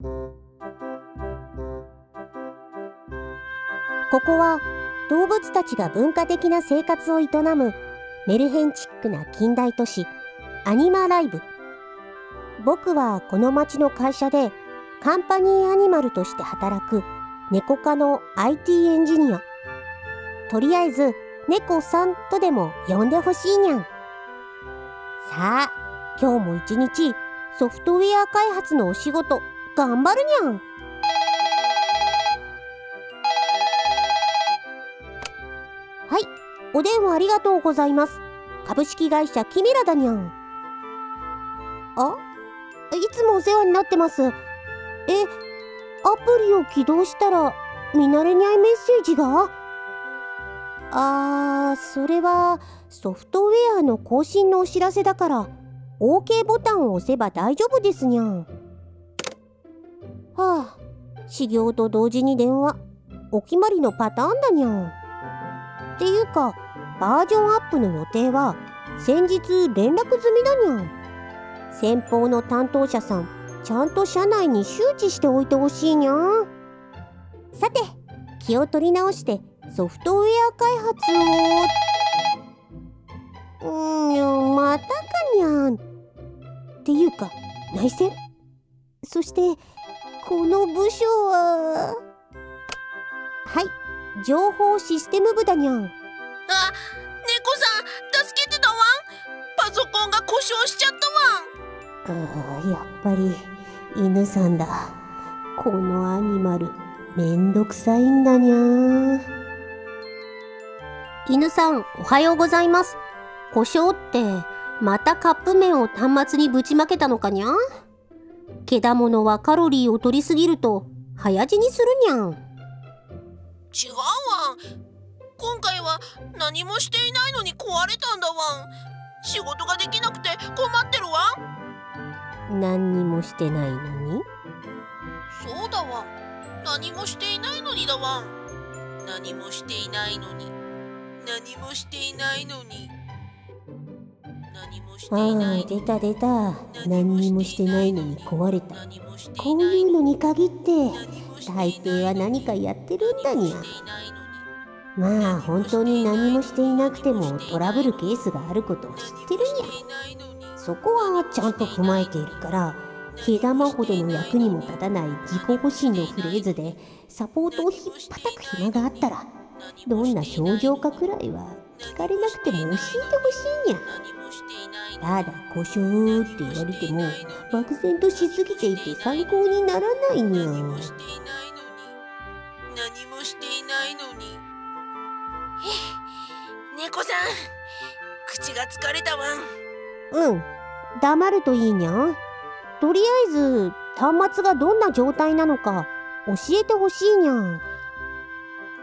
[0.00, 0.10] こ
[4.24, 4.60] こは
[5.10, 7.26] 動物たちが文化的な生活を営
[7.56, 7.74] む
[8.28, 10.06] メルヘンチックな近代都市
[10.64, 11.42] アニマライブ。
[12.64, 14.52] 僕はこの町の会社で
[15.02, 17.02] カンパニーアニマルとして働く
[17.50, 19.42] 猫科の IT エンジニア。
[20.48, 21.12] とりあえず
[21.48, 23.86] 猫さんとでも呼んでほしいにゃんさ
[25.66, 25.72] あ
[26.20, 27.16] 今日も一日
[27.58, 29.42] ソフトウェア開発のお仕事。
[29.78, 30.60] 頑張るにゃん。
[36.08, 36.22] はい。
[36.74, 38.18] お電話ありがとうございます。
[38.66, 40.32] 株式会社キミラだにゃん。
[41.96, 42.16] あ？
[42.92, 44.24] いつもお世話になってます。
[44.24, 44.34] えアプ
[46.44, 47.54] リを起動したら
[47.94, 49.48] 見慣れにゃいメッセージが？
[50.90, 55.48] あーそれはソフトウェアの更新のお知らせだから
[56.00, 58.57] OK ボタンを押せば大丈夫ですにゃん。
[60.38, 62.76] はあ修行と同時に電話。
[63.32, 64.86] お決まりのパターンだにゃん。
[64.86, 64.90] っ
[65.98, 66.54] ていうか
[67.00, 68.54] バージョンアップの予定は
[68.98, 69.40] 先日
[69.74, 70.90] 連絡済みだにゃん。
[71.72, 73.28] 先方の担当者さん
[73.64, 76.46] ちゃんと社内に周知しておいてほしいにゃん。
[77.52, 77.80] さて
[78.38, 79.40] 気を取り直して
[79.74, 80.94] ソフトウェア開発
[83.64, 83.70] を。
[83.70, 84.94] うんまたか
[85.36, 85.74] にゃん。
[85.74, 85.78] っ
[86.84, 87.28] ていうか
[87.74, 88.12] 内戦？
[89.04, 89.40] そして
[90.28, 91.96] この部署は？
[93.46, 93.64] はい。
[94.26, 95.76] 情報システム部だにゃん。
[95.76, 95.92] あ猫さ
[97.80, 98.78] ん助けてたわん。
[99.56, 100.90] パソコンが故障しちゃっ
[102.06, 102.58] たわん。
[102.58, 103.34] あーやっぱり
[103.96, 104.66] 犬さんだ。
[105.56, 106.72] このアニマル
[107.16, 109.20] めんどくさいんだにゃ
[111.30, 112.98] 犬さんおはようございます。
[113.54, 114.22] 故障って
[114.82, 117.54] またカップ麺を端末にぶちまけたのかにゃけ
[118.80, 124.04] だものはカロリーを取りすぎると早死にするにゃん違うわ。
[124.54, 124.58] ん
[125.36, 125.98] 今回は
[126.36, 128.68] 何もしていないのに壊れたんだわん。
[129.24, 131.34] 仕事ができなくて困ってるわ。
[132.52, 134.22] ん何にもしてないのに？
[135.42, 136.02] そうだわ。
[136.02, 138.24] ん何もしていないのにだわん。
[139.06, 140.50] 何もしていないのに。
[141.26, 142.90] 何もしていないのに
[145.10, 146.54] ああ出た出た。
[146.86, 148.74] 何にもしてないのに壊れた。
[149.40, 150.90] こういうのに限って
[151.46, 153.56] 大抵は何かやってるんだにゃ。
[154.96, 160.58] まあ本当に何もしていなくてもトラブルケースがあることを知ってるにゃ。
[160.58, 162.76] そこはちゃんと踏まえているから
[163.24, 166.76] 毛玉ほどの役にも立たない自己保身のフレーズで
[167.08, 169.24] サポートをひっぱたく暇があったら
[169.86, 172.80] どんな症状かくらいは聞かれなくても教えてほし
[173.66, 173.78] いにゃ。
[175.00, 177.02] ただ故障って言われても
[177.52, 181.68] 漠然としすぎていて参考にならないにゃ何もしていないのに。
[182.76, 184.38] 何もしていないのに
[186.76, 187.16] え猫さん
[188.26, 189.34] 口が疲れたわ。
[189.34, 189.38] ん
[190.12, 190.42] うん。
[191.00, 191.90] 黙るといいにゃ。
[191.90, 192.16] ん
[192.80, 195.86] とりあえず端末がどんな状態なのか
[196.26, 197.32] 教えてほしいにゃ。
[197.34, 197.60] ん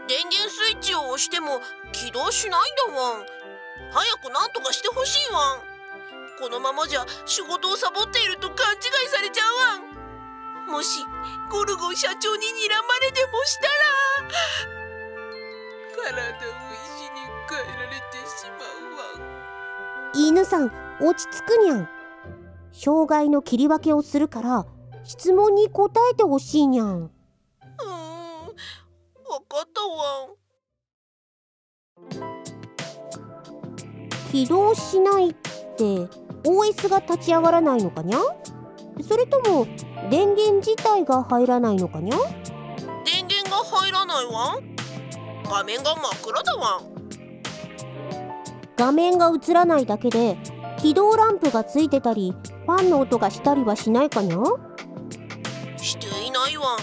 [0.08, 1.60] 電源スイッチを押しても
[1.92, 3.18] 起動しないんだわ。
[3.18, 3.26] ん
[3.90, 5.56] 早くなんとかしてほしいわ。
[5.56, 5.75] ん
[6.38, 10.70] このままじゃ仕事をサボっていると勘違いされちゃうわん。
[10.70, 11.00] もし
[11.50, 13.70] ゴルゴン社長に睨まれでもしたら
[15.96, 16.50] 体を
[16.84, 19.24] 石に変えられてしまうわ
[20.12, 20.18] ん。
[20.18, 20.70] 犬さん
[21.00, 21.88] 落ち着くにゃん。
[22.72, 24.66] 障害の切り分けをするから
[25.04, 26.88] 質問に答えてほしいにゃん。
[26.88, 27.92] うーん
[28.44, 28.50] わ
[29.48, 30.36] かったわん。
[34.30, 38.18] 起動しないって OS が立ち上がらないのかにゃ
[39.06, 39.66] それとも
[40.10, 42.16] 電源自体が入らないのかにゃ
[43.04, 44.58] 電源が入らないわ
[45.48, 46.80] 画面が真っ暗だわ
[48.76, 50.36] 画面が映らないだけで
[50.78, 52.34] 起動ランプがついてたり
[52.64, 54.36] ファンの音がしたりはしないかにゃ
[55.76, 56.76] していないわ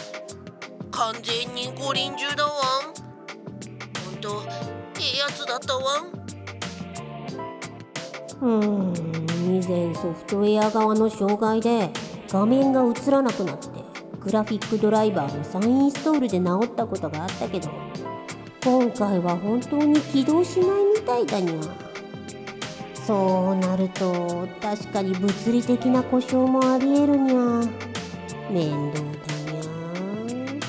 [0.92, 2.54] 完全に五輪中だわん
[4.06, 4.44] ほんと
[5.00, 5.83] ええやつだったわ
[8.42, 9.22] うん
[9.53, 11.91] 以前ソフトウェア側の障害で
[12.29, 13.67] 画面が映らなくなって
[14.19, 17.69] グラフィックドライバーの再インストールで直ったことがあったけど
[18.63, 21.61] 今回は本当に起動しないみたいだにゃ。
[23.05, 27.35] そうなると確かに物理的な故障もありえるにゃ。
[28.49, 30.61] 面倒だにゃ。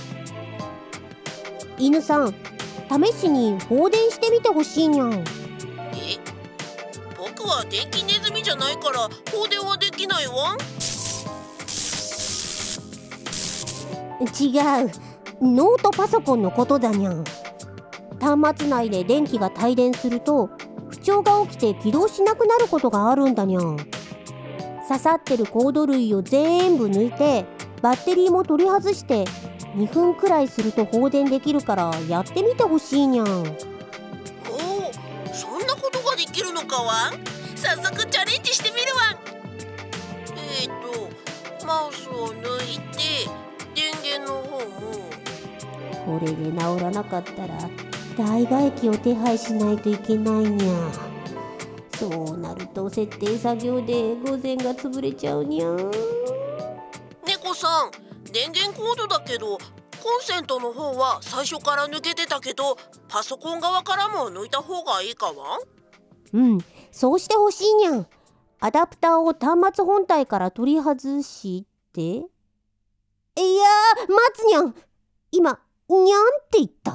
[1.78, 2.34] 犬さん
[2.90, 5.24] 試しに放電してみてほしいにゃん。
[7.44, 9.00] 僕は電気ネズミじゃないから
[9.30, 10.54] 放電はできないわ。
[10.54, 10.58] ん
[14.22, 14.48] 違
[14.86, 14.90] う。
[15.42, 17.22] ノートパソコンのことだにゃん。
[18.18, 20.48] 端末内で電気が帯電すると
[20.88, 23.76] 不調が起きて起動しなくなることがあるんだにゃん。
[24.88, 27.44] 刺さってるコード類を全部抜いて
[27.82, 29.24] バッテリーも取り外して
[29.76, 33.26] 2分くらいすると放電できるからやってみてほしいにゃん。
[33.28, 33.34] おお
[35.34, 37.10] そんなことができるのかわ？
[37.10, 37.33] ん
[37.64, 39.12] 早速チャレンジしてみるわ。
[39.12, 43.26] んえっ、ー、とマウスを抜いて
[43.74, 44.94] 電源の方も。
[46.04, 47.56] これで治らなかったら
[48.18, 50.92] 代替機を手配しないといけないにゃ。
[51.98, 55.66] そうなると設定作業で午前が潰れちゃうにゃ。
[57.26, 57.90] 猫さん
[58.30, 59.56] 電源コードだけど
[60.02, 62.76] コンセントの方は最初から抜けてたけど
[63.08, 65.58] パソコン側からも抜いた方がいいかわ
[66.34, 66.58] うん
[66.94, 68.06] そうしてほしいにゃん。
[68.60, 72.00] アダプターを端末本体から取り外して。
[72.00, 74.72] いやー待つにゃん。
[75.32, 75.58] 今
[75.88, 76.94] にゃんって言った？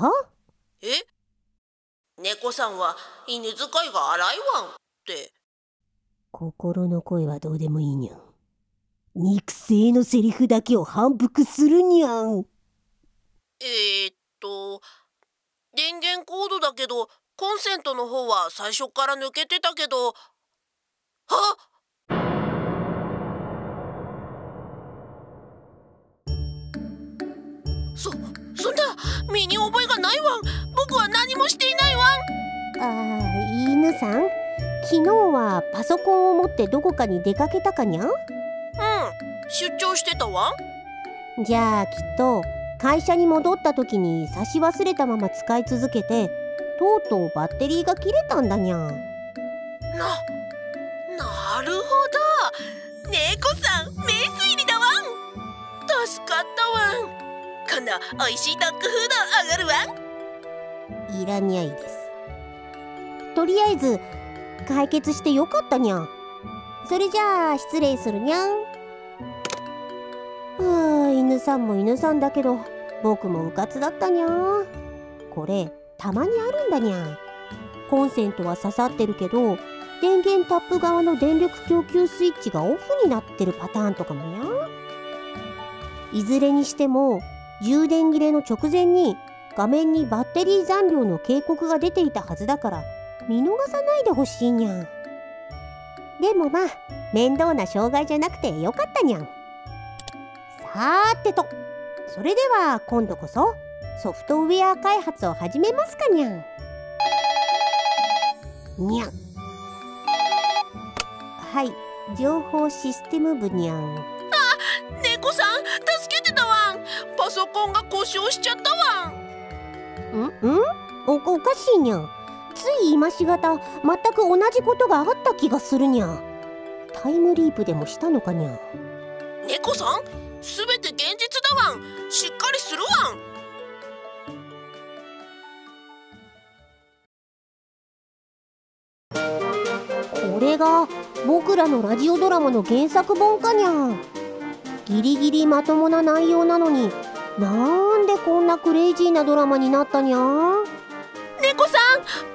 [0.83, 0.87] え？
[2.17, 2.95] 猫さんは
[3.27, 4.75] 犬使いが荒いわんっ
[5.05, 5.33] て。
[6.31, 8.21] 心の声はどうでもいいにゃん。
[9.15, 12.45] 肉声のセリフだけを反復するにゃん。
[13.59, 14.79] えー、っと
[15.75, 20.09] 電源コードだけどコンセントの方は最初から抜けてたけど。
[20.09, 21.55] あ
[27.95, 28.11] そ
[28.61, 28.83] そんな
[29.31, 30.41] 身に覚えがないわん。
[30.75, 32.81] 僕は何もしていないわん。
[32.81, 34.27] あー犬さん？
[34.83, 38.07] 昨日はパソコンを持ってどこかに出かけたかにゃん？
[38.07, 38.13] うん。
[39.47, 40.51] 出張してたわ
[41.45, 42.43] じゃあきっと
[42.79, 46.29] 会社に戻った時に差し忘れたまま使い続けて
[46.79, 48.87] とうとうバッテリーが切れたんだにゃん。
[48.87, 48.93] な、
[51.17, 53.09] なるほど。
[53.11, 56.07] 猫さん名推理だわん。
[56.07, 57.09] 助かったわん。
[57.69, 59.73] こんな美味しいドッグフードあがるわ
[61.17, 61.21] ん。
[61.21, 61.97] いらにゃいです。
[63.35, 63.99] とりあえず
[64.65, 66.07] 解決してよかったにゃん。
[66.87, 68.51] それじゃあ失礼するにゃん。
[70.59, 72.59] はあ犬さんも犬さんだけど
[73.03, 74.27] 僕もうかつだったにゃ
[75.29, 77.19] これたまにあるんだにゃ
[77.89, 79.57] コンセントは刺さってるけど
[80.01, 84.69] 電源タップ側の電力供給スイッチがオフになってるパターンとかもにゃ
[86.13, 87.21] いずれにしても
[87.61, 89.17] 充電切れの直前に
[89.57, 92.83] 画面にバッテリー残量の警告が出ていたはずだから
[93.27, 94.87] 見逃さないでほしいにゃん。
[96.21, 96.67] でもまあ
[97.13, 99.27] 面倒な障害じゃなくてよかったにゃん。
[100.61, 101.45] さーてと
[102.07, 103.55] それでは今度こそ。
[104.01, 106.45] ソフトウェア開発を始めますかにゃん。
[108.77, 109.11] にゃん。
[111.53, 111.73] はい
[112.17, 113.97] 情報システム部にゃん。
[113.97, 114.01] あ
[115.03, 116.75] 猫さん助けてたわ。
[116.75, 116.79] ん
[117.17, 119.11] パソコンが故障しちゃったわ。
[120.13, 120.27] ん？
[120.27, 120.27] ん？
[120.27, 120.31] ん
[121.07, 122.09] おおかしいにゃん。
[122.55, 123.61] つい今しがた全
[124.13, 126.21] く同じことがあった気がするにゃ
[126.93, 128.59] タイムリープでもしたのかにゃ
[129.45, 130.03] 猫さん
[130.41, 131.75] すべて現実だわ。
[131.75, 132.31] んしっ
[140.39, 140.87] これが
[141.27, 143.91] 僕らのラジオドラマの原作本かにゃ。
[144.85, 146.89] ギリギリまともな内容なのに
[147.37, 150.17] なんでこんなクレイジーなドラマになったにゃ。
[151.41, 151.77] 猫さ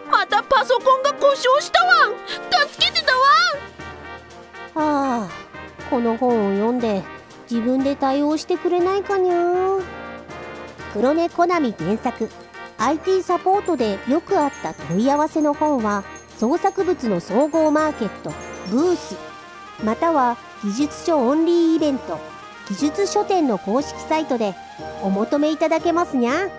[0.07, 2.09] んまたパソコンが故障したわ。
[2.09, 3.02] ん助けて
[4.75, 4.85] たわ。
[4.85, 5.31] んはあ
[5.88, 7.02] この本を読んで
[7.50, 9.79] 自分で対応してくれないかにゃ。
[10.93, 12.29] 黒根コナミ原作。
[12.76, 16.05] IT サポートでよくあった問い合わせの本は
[16.45, 18.31] 創作物の総合マーケット
[18.71, 19.17] ブース
[19.83, 22.19] または技術書オンリーイベント
[22.69, 24.55] 技術書店の公式サイトで
[25.03, 26.51] お求めいただけますにゃ。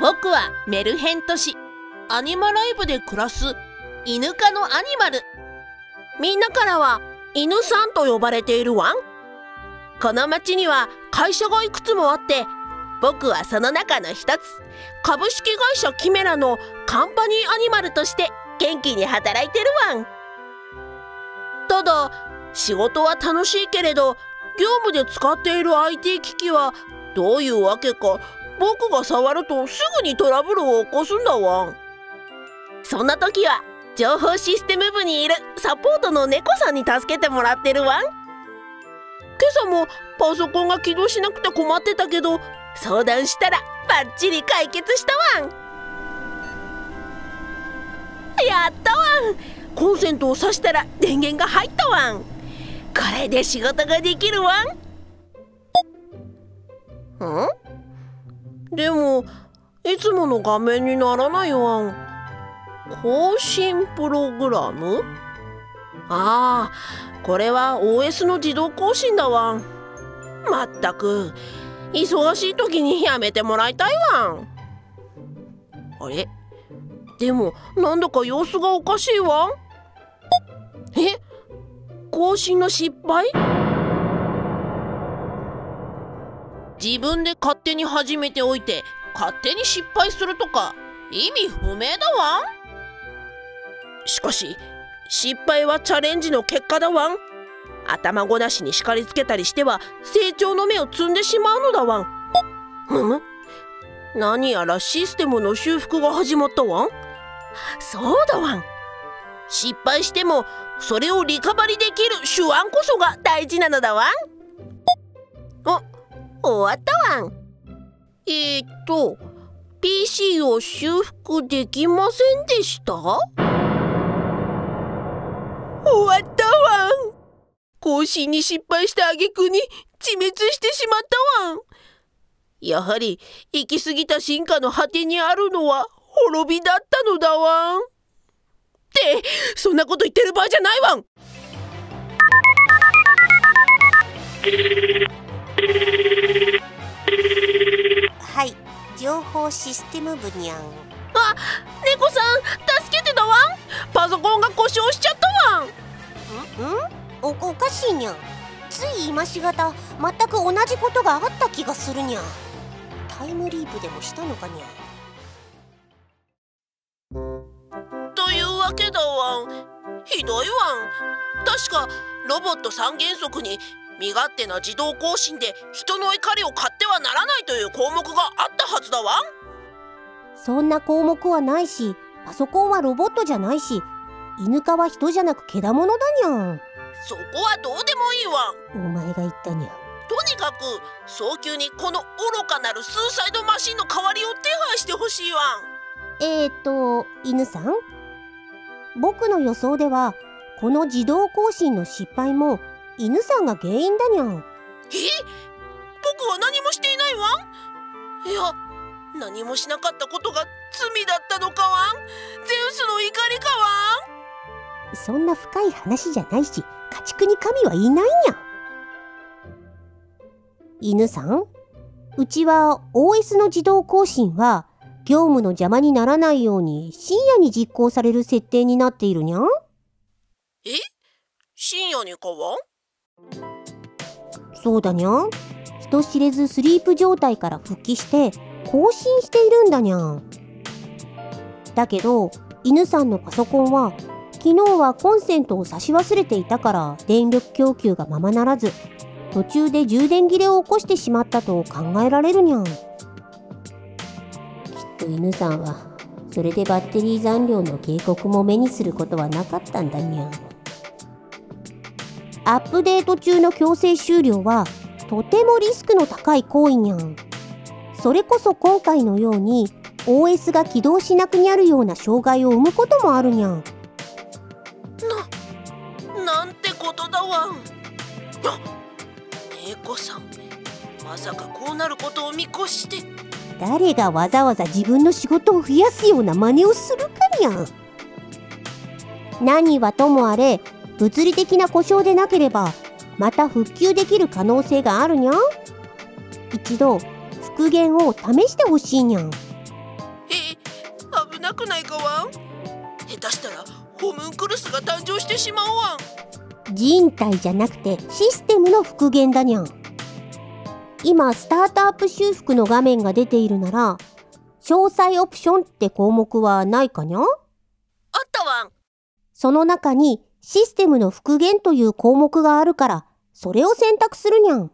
[0.00, 1.56] 僕はメルヘン都市
[2.08, 3.56] アニマライブで暮らす
[4.04, 5.22] 犬科のアニマル。
[6.20, 7.00] みんなからは
[7.34, 9.11] 犬さんと呼ばれているわん
[10.02, 12.44] この町には会社がいくつもあって
[13.00, 14.60] 僕はその中の一つ。
[15.04, 18.28] 株式会社キメラのカンパニーアニマルとして
[18.58, 20.06] 元気に働いてるわん。
[21.68, 22.10] ただ
[22.52, 24.16] 仕事は楽しいけれど
[24.58, 26.74] 業務で使っている IT 機器は
[27.14, 28.18] どういうわけか
[28.58, 31.76] 僕が触るとすぐにトラブルを起こすんだわん。
[32.82, 33.62] そんな時は
[33.94, 38.21] 情報システム部にいるサポートの猫さんに助けてもらってるわん。
[39.38, 39.86] 朝も
[40.18, 42.40] パソコンが起動しなくて困ってたけど
[42.76, 43.58] 相談したら
[43.88, 45.50] バッチリ解決したわん。
[48.44, 49.36] やったわん。
[49.74, 52.18] コンセントを挿したら電源が入ったわん。
[52.18, 52.24] こ
[53.18, 54.66] れで仕事ができるわん。
[58.72, 58.76] ん？
[58.76, 59.24] でも
[59.84, 61.94] いつもの画面にならないわん。
[63.02, 65.02] 更新プログラム？
[66.08, 67.11] ああ。
[67.22, 69.54] これは OS の自動更新だわ。
[69.54, 69.62] ん
[70.50, 71.32] まったく
[71.92, 74.28] 忙しい時にやめてもらいたいわ。
[74.28, 74.48] ん
[76.00, 76.28] あれ？
[77.18, 79.50] でもなんだか様子がおかしいわ。
[80.96, 81.20] え？
[82.10, 83.30] 更新の失敗？
[86.82, 88.82] 自分で勝手に始めておいて
[89.14, 90.74] 勝手に失敗するとか
[91.12, 92.42] 意味不明だわ。
[94.04, 94.56] しかし
[95.14, 97.16] 失敗はチャレンジの結果だわん。
[97.86, 102.06] 頭ごなしに叱りつけたりしては成長の芽を摘んでしまうのだわん。
[102.88, 103.22] むむ
[104.16, 106.88] 何やらシステムの修復が始まったわん？
[107.78, 108.64] そうだわん。
[109.50, 110.46] 失敗しても
[110.78, 114.08] それをリカバリできる手腕こそが大事なのだわん。
[116.42, 117.32] お終わったわん。
[118.26, 119.18] えー、っと
[119.82, 122.94] PC を修復できませんでした？
[125.92, 126.90] 終わったわん。
[127.80, 129.58] 更新に失敗した挙句に
[130.00, 131.00] 致滅してしまっ
[131.38, 131.60] たわん。
[132.60, 133.18] やはり
[133.52, 137.80] 行き過ぎた進化の果てにあるのは滅びだったのだわん。
[137.80, 137.82] っ
[138.92, 139.22] て
[139.56, 141.04] そんなこと言ってる場合じゃないわん。
[148.18, 148.54] はい。
[148.96, 150.58] 情報システム部にゃん。
[151.14, 151.34] あ
[151.84, 152.40] 猫さん
[152.84, 153.11] 助けて
[153.42, 155.64] んパソコンが故障しちゃったわ。
[155.64, 155.66] ん？
[155.66, 155.68] ん？
[155.68, 155.72] ん
[157.22, 158.14] おおかしいにゃ。
[158.70, 162.20] つい今しがた全く同じことがあった気がするにゃ。
[163.08, 164.66] タイムリープでもしたのかにゃ。
[168.14, 169.48] というわけだわん。
[170.04, 171.44] ひどいわん。
[171.44, 171.88] 確か
[172.28, 173.58] ロボット三原則に
[174.00, 179.22] 身勝手な自動更新で人の怒りを買ってはならないという項目があったはずだわん。
[180.34, 181.94] そんな項目はないし
[182.24, 183.82] パソコンはロボットじゃないし
[184.38, 185.98] 犬科は人じゃなくけだものだ
[186.28, 186.60] にゃん。
[187.06, 188.54] そこはどうでもいいわ。
[188.74, 189.72] お前が言ったにゃん。
[190.08, 190.56] とにかく
[191.06, 192.06] 早急にこの愚
[192.46, 196.22] かなるスーサイドマシンの代わりを手配してほしいわん。
[196.24, 197.74] えーと犬さん？
[199.00, 200.14] 僕の予想では
[200.60, 202.60] この自動更新の失敗も
[202.98, 204.44] 犬さんが原因だにゃん。
[204.90, 204.96] え？
[206.02, 207.28] 僕は何もしていないわ
[208.24, 208.28] ん？
[208.30, 208.54] いや
[209.18, 211.94] 何もしなかったことが罪だったのかわん？
[211.96, 213.66] ゼウスの怒りかわ
[214.92, 214.96] ん？
[214.96, 218.36] そんな深い話じゃないし家畜に神はいないにゃ
[220.80, 221.44] 犬さん？
[222.16, 224.66] うちは OS の自動更新は
[225.04, 229.46] 業務の邪魔にならないように深夜に実行される設定になっているにゃん？
[230.64, 230.70] え？
[231.54, 232.56] 深夜にかわ
[234.54, 235.30] そうだにゃん。
[235.80, 238.30] 人知れずスリープ状態から復帰して
[238.66, 240.22] 更新しているんだにゃん。
[241.74, 242.30] だけど
[242.64, 243.92] 犬さんのパソコンは
[244.32, 248.72] 昨日はコンセントを差し忘れていたから電力供給がままならず
[249.32, 252.64] 途中で充電切れを起こしてしまったと考えられるにゃん。
[252.64, 252.72] きっ
[254.98, 255.92] と犬さんは
[256.30, 260.30] それでバッテリー残量の警告も目にすることはなかったんだにゃん。
[262.44, 264.64] アップデート中の強制終了は
[265.08, 267.16] とてもリスクの高い行為にゃん。
[268.02, 269.68] それこそ今回のように
[270.06, 273.62] OS が起動しなくなるような障害を生むこともあるにゃん。
[276.16, 277.46] な、なんてことだわ。
[277.46, 278.58] んあ
[279.68, 280.22] 猫さん
[281.04, 283.06] まさかこうなることを見越して。
[283.60, 287.68] 誰がわざわざ自分の仕事を増やすような真似をするかにゃん。
[289.40, 290.60] 何はともあれ
[290.98, 292.72] 物理的な故障でなければ
[293.16, 295.34] また復旧できる可能性があるにゃん。
[296.52, 296.98] 一度
[297.56, 299.30] 復元を試してほしいにゃん
[300.28, 300.56] え
[301.32, 302.30] 危なくないかわん？
[303.08, 303.64] 下手したら
[304.00, 305.96] ホムンクルスが誕生してしまうわ
[306.70, 306.74] ん。
[306.74, 309.68] 人体じゃなくてシステムの復元だにゃん
[311.04, 313.98] 今スタートアップ修復の画面が出ているなら
[314.62, 317.26] 詳細オプションって項目はないかにゃあっ
[318.30, 318.70] たわん。
[319.34, 324.70] その中にシステムの復元という項目があるからそれを選択するにゃん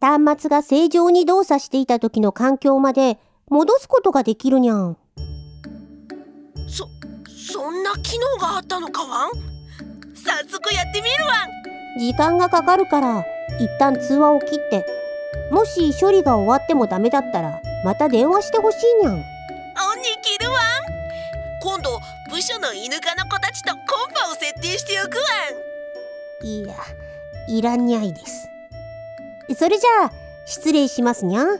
[0.00, 4.96] 端末が正常に動作していた時の環境まで戻すことができるにゃん
[6.68, 6.88] そ
[7.26, 9.30] そんな機能があったのかわん
[10.14, 11.46] 早速やってみるわ
[11.96, 13.24] ん時間がかかるから
[13.58, 14.86] 一旦通話を切って
[15.50, 19.24] もし処理が終わってもダメだったらまた電話してほしいにゃんオンに
[20.22, 20.60] 切るわん
[21.60, 21.98] 今度
[22.30, 25.22] 部署の犬科の子たちとコンパを設定しておくわ
[26.44, 26.74] んいや
[27.48, 28.48] いらんにゃいです
[29.54, 30.12] それじゃあ
[30.46, 31.44] 失礼しますにゃ。
[31.44, 31.56] は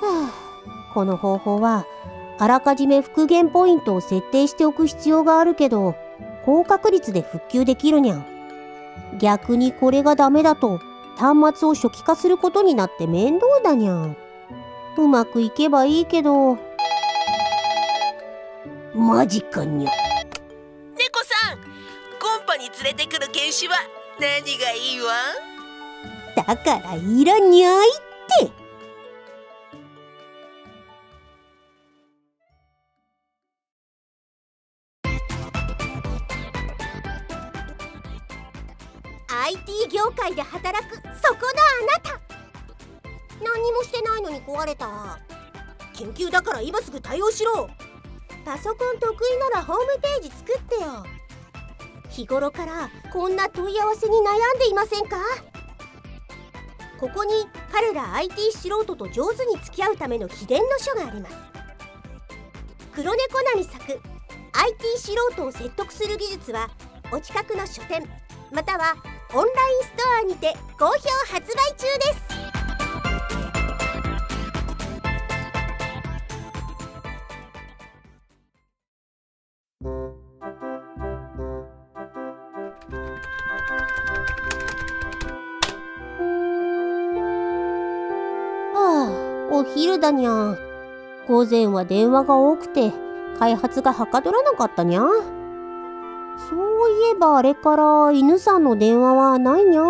[0.00, 1.86] あこの方法は
[2.38, 5.96] あらかじめ復元ポイントを設定しておく必要があるけど
[6.44, 8.16] 高確率で復旧できるにゃ。
[8.16, 8.26] ん
[9.18, 10.78] 逆にこれがダメだと
[11.16, 13.94] 端末を初期化することになって面倒だにゃ。
[13.94, 14.16] ん
[14.96, 16.58] うまくいけばいいけど。
[18.94, 19.90] マジかにゃ。
[20.96, 23.76] 猫さんコンパに連れてくる犬種は
[24.18, 25.47] 何がいいわ？
[26.36, 27.92] だからいらにゃいっ
[28.40, 28.52] て。
[39.50, 42.20] IT 業界で働くそこのあなた。
[43.42, 45.18] 何もしてないのに壊れた。
[45.94, 47.68] 緊急だから今すぐ対応しろ。
[48.44, 51.04] パソコン得意ならホームページ作ってよ。
[52.10, 55.16] 日頃からこんな問い合わせに悩んでいませんか？
[56.98, 57.30] ここに
[57.70, 61.36] 彼ら IT 素人と上手に付き合うための秘伝の書があります。
[62.92, 64.00] 黒猫なみ作
[64.52, 66.68] IT 素人を説得する技術は
[67.12, 68.02] お近くの書店
[68.52, 68.96] または
[69.34, 70.92] オンラインストアにて好評
[71.32, 72.47] 発売中です。
[89.78, 90.58] 昼だにゃ。
[91.28, 92.92] 午前は電話が多くて
[93.38, 95.02] 開発がはかどらなかったにゃ。
[96.50, 99.82] そういえばあれから犬さんの電話はないにゃ。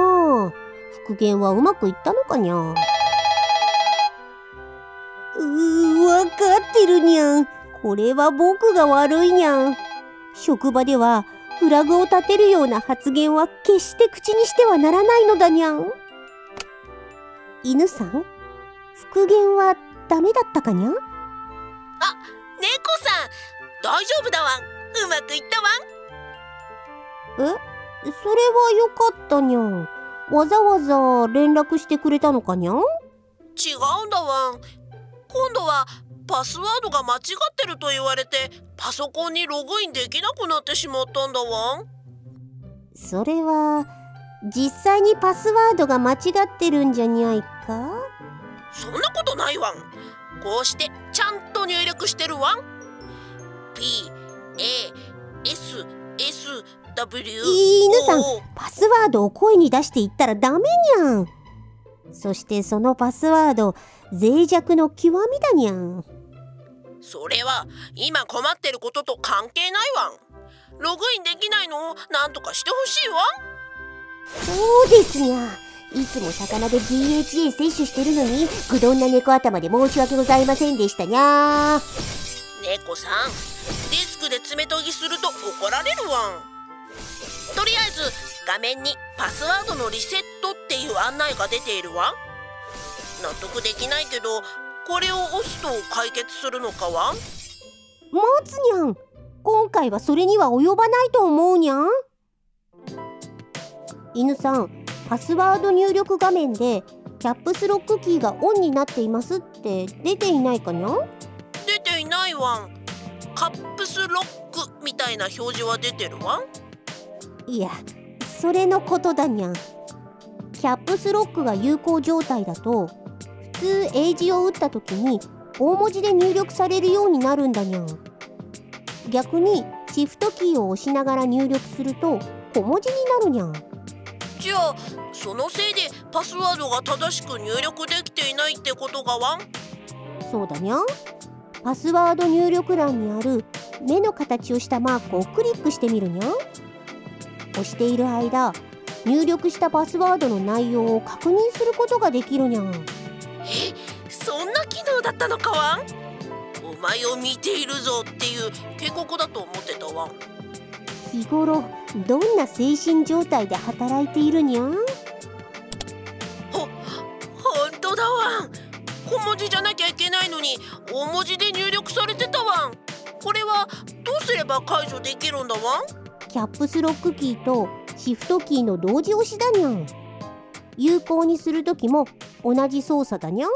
[1.06, 2.54] 復元はうまくいったのかにゃ。
[2.54, 6.34] うーわかっ
[6.74, 7.40] てるにゃ。
[7.40, 7.48] ん
[7.80, 9.70] これは僕が悪いにゃ。
[9.70, 9.76] ん
[10.34, 11.24] 職場では
[11.60, 15.72] フラグを立てるような発言は決して口にしてはならないのだにゃ。
[15.72, 15.90] ん
[17.62, 18.37] 犬さん？
[19.00, 19.76] 復元は
[20.08, 20.88] ダメだったかにゃ？
[20.88, 20.98] あ猫
[23.00, 23.28] さん
[23.82, 24.58] 大丈夫だわ。
[24.58, 25.60] んうまくいった
[27.42, 27.50] わ。
[27.50, 27.58] んえ？
[28.04, 29.88] それはよかったにゃん。
[30.30, 32.76] わざわざ連絡してくれたのかにゃん？
[32.76, 34.50] 違うんだわ。
[34.50, 34.60] ん
[35.28, 35.86] 今度は
[36.26, 37.20] パスワードが間違っ
[37.56, 41.78] てると言われてパソコンにログインできなくなってしまったんだわ。
[41.78, 41.86] ん
[42.94, 43.86] それは
[44.54, 48.07] 実際にパスワードが間違ってるんじゃにゃいか？
[48.80, 49.74] そんなことないわん。
[50.42, 52.62] こうしてちゃんと入力してるわん。
[53.74, 54.10] P
[54.58, 55.86] A S
[56.18, 56.64] S
[56.96, 58.22] W 犬さん
[58.54, 60.58] パスワードを声に出して言ったらダメ
[60.98, 61.28] にゃん。
[62.12, 63.74] そしてそのパスワード
[64.12, 66.04] 脆弱の極みだにゃん。
[67.00, 70.28] それは今困ってることと関係ないわん。
[70.80, 73.16] ログインできないのを何とかしてほしいわ
[74.44, 81.80] そうですにゃいつも魚で DHA 摂取してるのにぐどんな猫頭で申し訳ございませんでしたにゃ
[82.62, 83.30] 猫さん
[83.90, 86.58] デスクで爪研ぎすると怒られるわん。
[87.56, 88.12] とりあえず
[88.46, 92.12] 画面にパスワードのリセットっていう案内が出ているわ
[93.22, 94.42] 納得できないけど
[94.86, 97.14] これを押すと解決するのかは
[98.12, 98.96] 待つにゃん
[99.42, 101.88] 今回はそれには及ばないと思うにゃん。
[104.14, 104.77] 犬さん
[105.08, 106.82] パスワード入力画面で
[107.18, 110.88] キャップスロックキーがオンになっていますって出ていないかにゃ
[111.66, 112.74] 出ていないわん。
[113.34, 116.42] カップスロックみたいな表示は出てるわ
[117.46, 117.70] いや
[118.40, 119.54] それのことだにゃん。
[120.52, 122.88] キャップスロックが有効状態だと
[123.54, 125.20] 普通英字を打った時に
[125.58, 127.86] 大文字で入力されるようになるんだにゃん。
[129.08, 132.18] 逆にシフトキーを押しながら入力すると
[132.54, 133.67] 小文字になるにゃん
[134.38, 134.76] じゃあ
[135.12, 139.40] そのせいでパスワードが正しく入力できていないってことがわん？
[140.30, 140.84] そうだにゃん。
[141.64, 143.44] パスワード入力欄にある
[143.82, 146.32] 目の形をしたマークをクリックしてみるにゃん。
[147.52, 148.52] 押している間
[149.04, 152.72] 入力したパスワードの内容を確認することができるにゃん。
[152.72, 152.78] え？
[154.08, 155.80] そんな機能だったのかわん？
[156.64, 160.10] お前を見ているぞっていう警告だと思ってたわん
[161.12, 161.64] 日頃
[162.06, 164.72] どんな精神状態で働いているにゃん？
[166.52, 166.68] ほ本
[167.80, 168.50] 当だわん。
[169.08, 170.58] 小文字じゃなきゃいけないのに
[170.92, 172.72] 大文字で入力されてたわん。
[173.22, 173.66] これは
[174.04, 176.28] どうすれば解除できるんだわん？
[176.28, 179.86] キャップスロックキーとシフトキーの同時押しだにゃん。
[180.76, 182.06] 有効にする時も
[182.44, 183.50] 同じ操作だにゃん。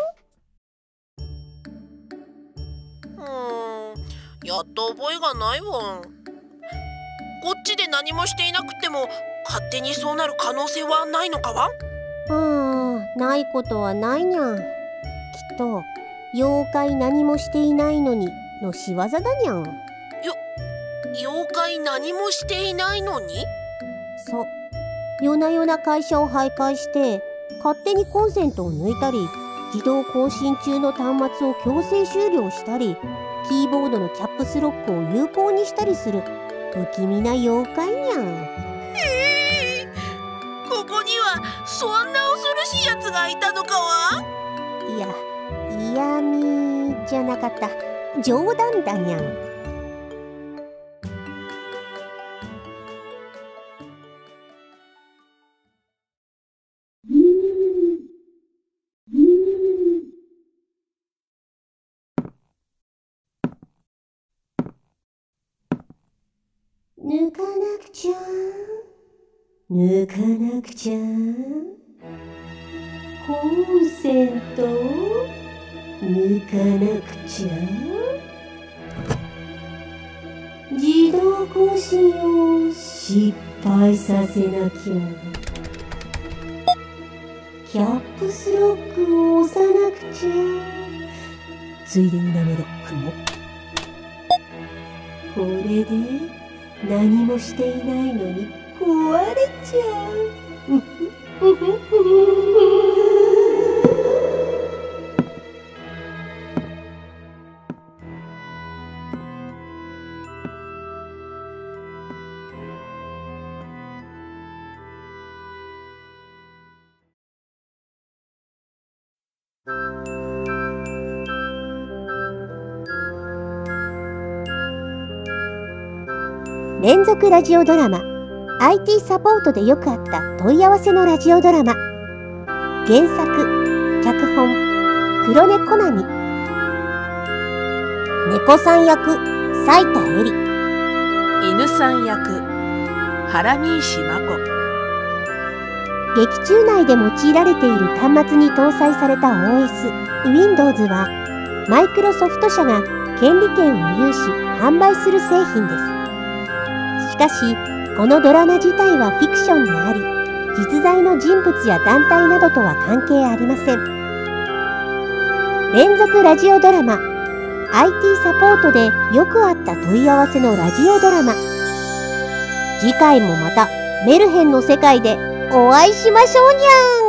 [3.18, 4.48] うん。
[4.48, 6.21] ややった覚えがないわん
[7.42, 9.08] こっちで何もしていなくても
[9.44, 11.70] 勝手にそうなる可能性はないのかわ？
[12.30, 14.58] ああないことはないにゃん。
[14.58, 14.62] きっ
[15.58, 15.82] と
[16.34, 18.28] 妖怪何もしていないのに
[18.62, 19.64] の仕業だにゃん。
[21.14, 23.44] 妖怪何もしていないのに？
[24.24, 24.46] そう。
[25.20, 27.22] 夜な夜な会社を徘徊して
[27.58, 29.18] 勝手にコンセントを抜いたり
[29.74, 32.96] 自動更新中の端末を強制終了したり
[33.48, 36.22] キーボードのキャップスロックを有効にしたりする
[36.74, 38.24] 不気味な妖怪にゃん。
[38.26, 38.98] へ
[39.82, 39.88] え
[40.68, 44.24] ここにはそんな恐ろしいやつがいたのかわ
[44.88, 45.06] いや
[45.78, 47.68] 嫌味じゃなかった。
[48.22, 49.51] 冗談だにゃん
[67.32, 67.48] 抜かな
[67.82, 68.12] くちゃ。
[69.70, 70.98] 抜かなくちゃ
[73.26, 74.62] コンセント
[76.02, 77.48] 抜かなくちゃ。
[80.72, 82.14] 自動更新
[82.68, 83.32] を失
[83.64, 84.92] 敗させなきゃ。
[87.66, 90.30] キャップスロックを押さなくちゃ。
[91.86, 93.10] ついでにナノロックも。
[95.34, 96.41] これで。
[96.88, 100.42] 何もしていないのに壊れちゃう。
[126.92, 128.02] 連続ラジオドラマ。
[128.60, 131.72] IT サポートでよくあった問い合わせのラジオドラマ。
[132.84, 136.04] 原作脚本黒猫波
[138.28, 139.14] 猫さん役
[139.64, 140.34] 斉田恵里。
[141.50, 142.42] 犬さん役
[143.30, 144.36] 原見石真子。
[146.14, 151.08] 劇中内で用いられている端末に搭載された OS Windows は
[151.70, 152.82] マイクロソフト社が
[153.18, 154.18] 権利権を有し
[154.60, 155.91] 販売する製品です。
[155.91, 155.91] し
[157.22, 157.54] かし
[157.96, 160.00] このドラマ自体はフィクションであり
[160.58, 163.92] 実在の人物や団体などとは関係ありません。
[165.72, 166.98] 連続ラジオドラマ
[167.72, 171.32] IT サポートでよくあった問い合わせのラジオドラマ。
[172.80, 173.68] 次回もまた
[174.04, 175.16] メルヘンの世界で
[175.52, 177.01] お会いしましょうにゃん